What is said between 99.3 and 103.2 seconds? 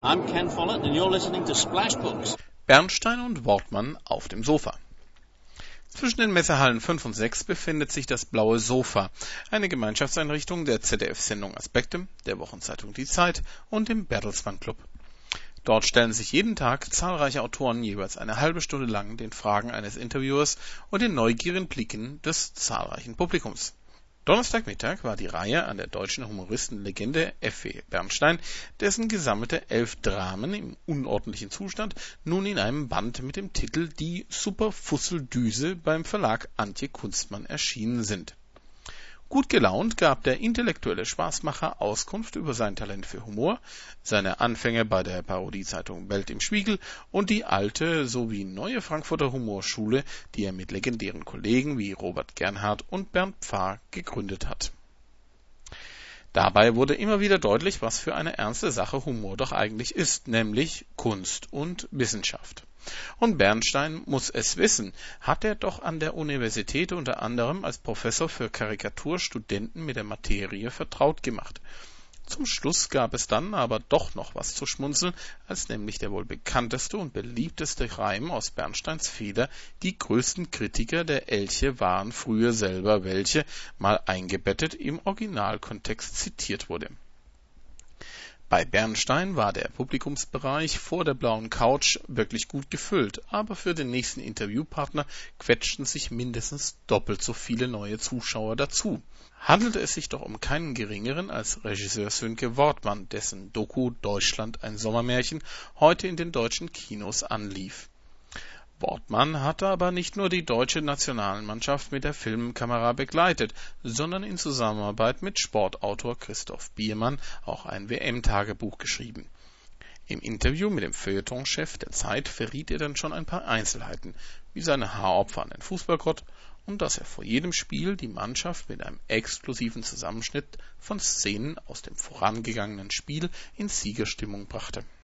Handelte es sich doch um keinen geringeren als Regisseur Sönke Wortmann,